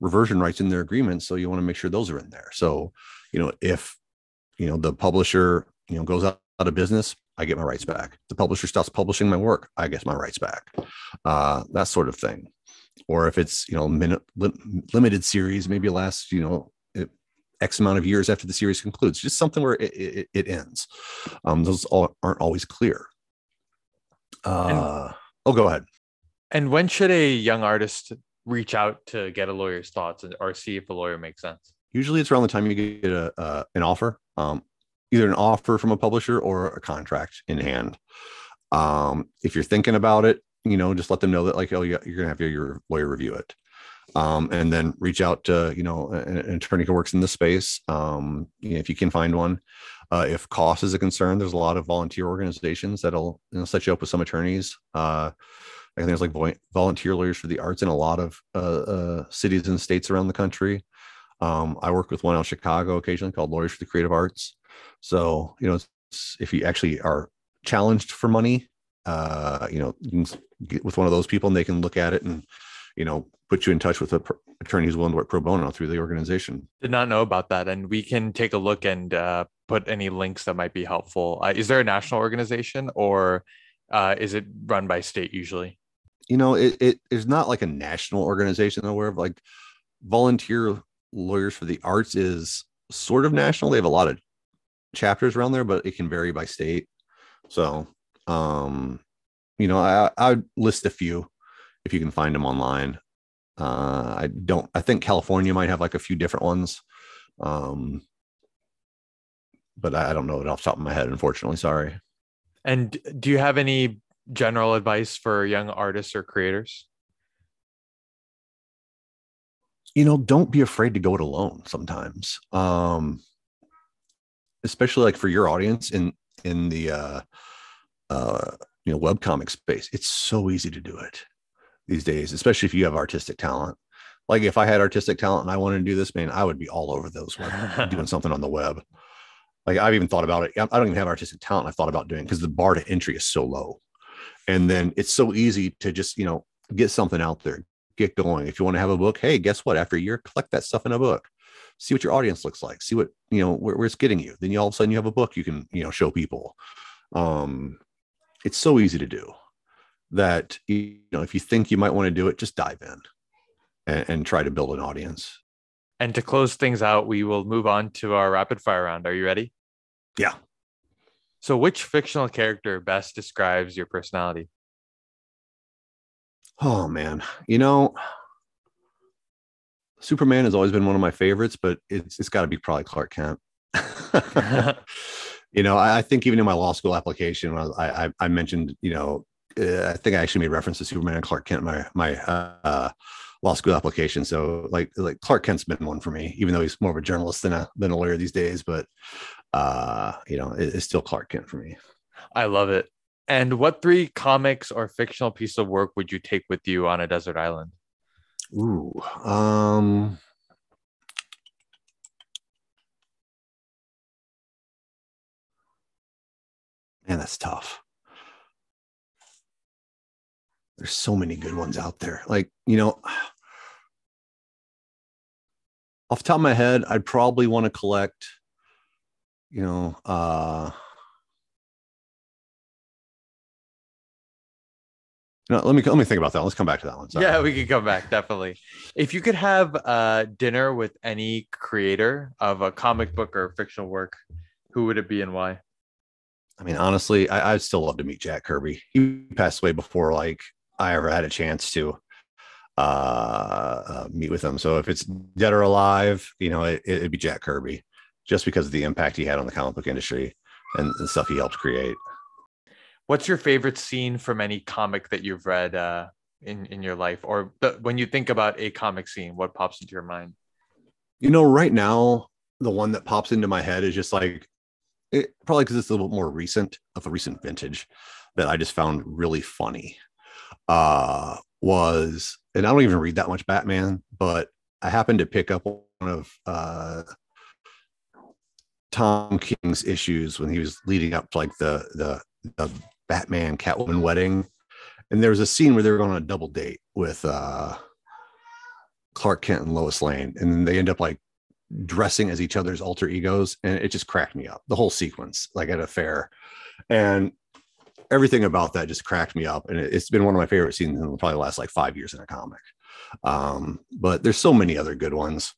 [0.00, 2.50] reversion rights in their agreements so you want to make sure those are in there.
[2.52, 2.92] So
[3.32, 3.96] you know if
[4.58, 7.84] you know the publisher you know goes out, out of business i get my rights
[7.84, 10.62] back the publisher stops publishing my work i get my rights back
[11.24, 12.48] uh, that sort of thing
[13.06, 13.86] or if it's you know
[14.92, 16.70] limited series maybe lasts you know
[17.60, 20.86] X amount of years after the series concludes, just something where it, it, it ends.
[21.44, 23.06] Um, those all, aren't always clear.
[24.44, 25.14] Uh, and,
[25.46, 25.84] oh, go ahead.
[26.50, 28.12] And when should a young artist
[28.46, 31.72] reach out to get a lawyer's thoughts or see if a lawyer makes sense?
[31.92, 34.62] Usually it's around the time you get a, uh, an offer, um,
[35.10, 37.98] either an offer from a publisher or a contract in hand.
[38.72, 41.82] Um, if you're thinking about it, you know, just let them know that like, oh,
[41.82, 43.54] yeah, you're gonna have your lawyer review it
[44.14, 47.28] um, and then reach out to you know an, an attorney who works in the
[47.28, 49.60] space um, you know, if you can find one
[50.10, 53.64] uh, if cost is a concern there's a lot of volunteer organizations that'll you know,
[53.64, 55.30] set you up with some attorneys uh,
[55.96, 59.24] I think there's like volunteer lawyers for the arts in a lot of uh, uh,
[59.30, 60.84] cities and states around the country.
[61.40, 64.56] Um, I work with one out of Chicago occasionally called Lawyers for the Creative Arts.
[65.00, 65.78] So you know,
[66.40, 67.30] if you actually are
[67.64, 68.68] challenged for money,
[69.06, 71.96] uh, you know, you can get with one of those people and they can look
[71.96, 72.44] at it and
[72.96, 74.22] you know put you in touch with an
[74.60, 76.68] attorney who's willing to work pro bono through the organization.
[76.80, 80.08] Did not know about that, and we can take a look and uh, put any
[80.10, 81.40] links that might be helpful.
[81.42, 83.44] Uh, is there a national organization, or
[83.90, 85.78] uh, is it run by state usually?
[86.28, 89.16] You know, it, it is not like a national organization I'm aware of.
[89.16, 89.40] Like
[90.02, 93.70] volunteer lawyers for the arts is sort of national.
[93.70, 94.20] They have a lot of
[94.94, 96.88] chapters around there, but it can vary by state.
[97.48, 97.88] So,
[98.26, 99.00] um,
[99.58, 101.28] you know, I I would list a few
[101.84, 102.98] if you can find them online.
[103.58, 104.70] Uh, I don't.
[104.74, 106.80] I think California might have like a few different ones,
[107.40, 108.02] um,
[109.76, 111.08] but I, I don't know it off the top of my head.
[111.08, 112.00] Unfortunately, sorry.
[112.64, 114.00] And do you have any
[114.32, 116.87] general advice for young artists or creators?
[119.94, 121.62] You know, don't be afraid to go it alone.
[121.66, 123.20] Sometimes, um,
[124.64, 126.12] especially like for your audience in
[126.44, 127.20] in the uh,
[128.10, 128.50] uh,
[128.84, 131.24] you know web comic space, it's so easy to do it
[131.86, 133.76] these days, especially if you have artistic talent.
[134.28, 136.58] Like if I had artistic talent and I wanted to do this, man, I would
[136.58, 138.82] be all over those web, doing something on the web.
[139.66, 140.52] Like I've even thought about it.
[140.56, 141.66] I don't even have artistic talent.
[141.66, 143.80] I've thought about doing because the bar to entry is so low,
[144.46, 147.64] and then it's so easy to just you know get something out there,
[147.98, 148.46] get going.
[148.46, 149.76] If you want to have a book, hey, guess what?
[149.76, 151.28] After a year, collect that stuff in a book.
[151.78, 152.82] See what your audience looks like.
[152.82, 154.34] See what you know where, where it's getting you.
[154.40, 156.10] Then you all of a sudden you have a book you can you know show
[156.10, 156.56] people.
[157.12, 157.78] Um,
[158.44, 159.32] it's so easy to do
[160.10, 163.00] that you know if you think you might want to do it just dive in
[163.86, 165.38] and, and, try to build an audience
[166.00, 169.14] and to close things out we will move on to our rapid fire round are
[169.14, 169.52] you ready
[170.18, 170.34] yeah
[171.40, 174.48] so which fictional character best describes your personality
[176.60, 177.94] oh man you know
[180.00, 182.84] superman has always been one of my favorites but it's it's got to be probably
[182.84, 183.38] clark kent
[185.52, 188.76] you know I, I, think even in my law school application I, I, I mentioned
[188.80, 189.24] you know
[189.58, 192.90] uh, I think I actually made reference to Superman and Clark Kent my my uh,
[193.42, 194.24] law school application.
[194.24, 197.02] So like like Clark Kent's been one for me, even though he's more of a
[197.02, 198.62] journalist than a than a lawyer these days.
[198.62, 198.86] But
[199.52, 201.76] uh, you know, it, it's still Clark Kent for me.
[202.34, 202.88] I love it.
[203.28, 207.00] And what three comics or fictional piece of work would you take with you on
[207.00, 207.72] a desert island?
[208.54, 210.18] Ooh, um,
[217.06, 217.82] man, that's tough
[220.78, 222.22] there's so many good ones out there.
[222.26, 223.00] Like, you know,
[226.10, 228.26] off the top of my head, I'd probably want to collect,
[229.50, 230.70] you know, uh
[235.50, 236.42] No, let me let me think about that.
[236.42, 237.08] Let's come back to that one.
[237.08, 237.24] Sorry.
[237.24, 238.58] Yeah, we can come back definitely.
[238.94, 243.88] If you could have uh, dinner with any creator of a comic book or fictional
[243.88, 244.14] work,
[244.72, 245.60] who would it be and why?
[246.58, 248.82] I mean, honestly, I, I'd still love to meet Jack Kirby.
[248.92, 250.42] He passed away before like
[250.78, 251.98] I ever had a chance to
[252.76, 254.58] uh, uh meet with him.
[254.58, 257.82] So if it's dead or alive, you know, it, it'd be Jack Kirby,
[258.26, 260.36] just because of the impact he had on the comic book industry
[260.76, 261.96] and the stuff he helped create.
[263.08, 266.08] What's your favorite scene from any comic that you've read uh,
[266.42, 269.80] in in your life, or the, when you think about a comic scene, what pops
[269.80, 270.34] into your mind?
[271.18, 272.26] You know, right now,
[272.60, 274.46] the one that pops into my head is just like
[275.10, 277.88] it, probably because it's a little more recent of a recent vintage
[278.36, 279.96] that I just found really funny.
[280.68, 284.48] Uh, was and I don't even read that much Batman, but
[284.82, 287.04] I happened to pick up one of uh,
[288.92, 292.22] Tom King's issues when he was leading up to like the the
[292.56, 292.70] the
[293.08, 294.46] Batman Catwoman wedding,
[295.10, 297.76] and there was a scene where they were going on a double date with uh,
[299.14, 301.18] Clark Kent and Lois Lane, and then they end up like
[301.84, 304.62] dressing as each other's alter egos, and it just cracked me up.
[304.68, 306.30] The whole sequence, like at a fair,
[306.88, 307.32] and
[308.10, 311.00] everything about that just cracked me up, and it's been one of my favorite scenes
[311.00, 312.60] in probably the last like five years in a comic.
[313.24, 315.54] Um, but there's so many other good ones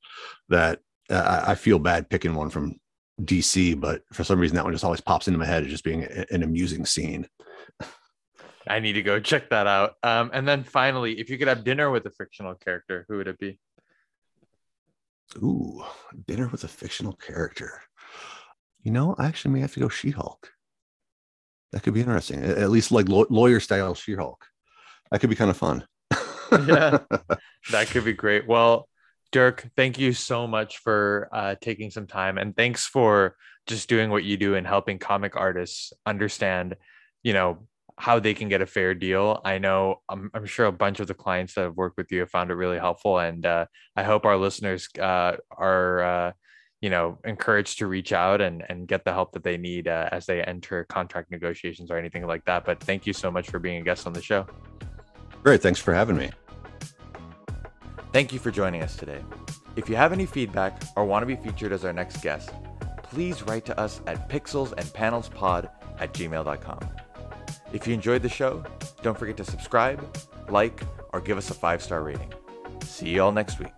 [0.49, 2.77] that uh, I feel bad picking one from
[3.23, 5.85] DC, but for some reason that one just always pops into my head as just
[5.85, 7.27] being an amusing scene.
[8.69, 9.95] I need to go check that out.
[10.03, 13.29] Um, and then finally, if you could have dinner with a fictional character, who would
[13.29, 13.59] it be?
[15.37, 15.85] Ooh,
[16.27, 17.83] dinner with a fictional character.
[18.83, 20.51] You know, I actually may have to go She-Hulk.
[21.73, 22.43] That could be interesting.
[22.43, 24.45] At least like lawyer style She-Hulk.
[25.11, 25.87] That could be kind of fun.
[26.53, 26.99] yeah,
[27.71, 28.47] that could be great.
[28.47, 28.89] Well,
[29.33, 34.11] Dirk, thank you so much for uh, taking some time, and thanks for just doing
[34.11, 36.75] what you do and helping comic artists understand,
[37.23, 37.67] you know,
[38.01, 39.43] how they can get a fair deal.
[39.45, 42.21] I know I'm, I'm sure a bunch of the clients that have worked with you
[42.21, 46.33] have found it really helpful, and uh, I hope our listeners uh, are, uh,
[46.81, 50.09] you know, encouraged to reach out and and get the help that they need uh,
[50.11, 52.65] as they enter contract negotiations or anything like that.
[52.65, 54.47] But thank you so much for being a guest on the show.
[55.43, 56.31] Great, thanks for having me.
[58.13, 59.23] Thank you for joining us today.
[59.77, 62.51] If you have any feedback or want to be featured as our next guest,
[63.03, 66.81] please write to us at pixelsandpanelspod at gmail.com.
[67.73, 68.65] If you enjoyed the show,
[69.03, 70.05] don't forget to subscribe,
[70.49, 72.33] like, or give us a five star rating.
[72.83, 73.73] See you all next week.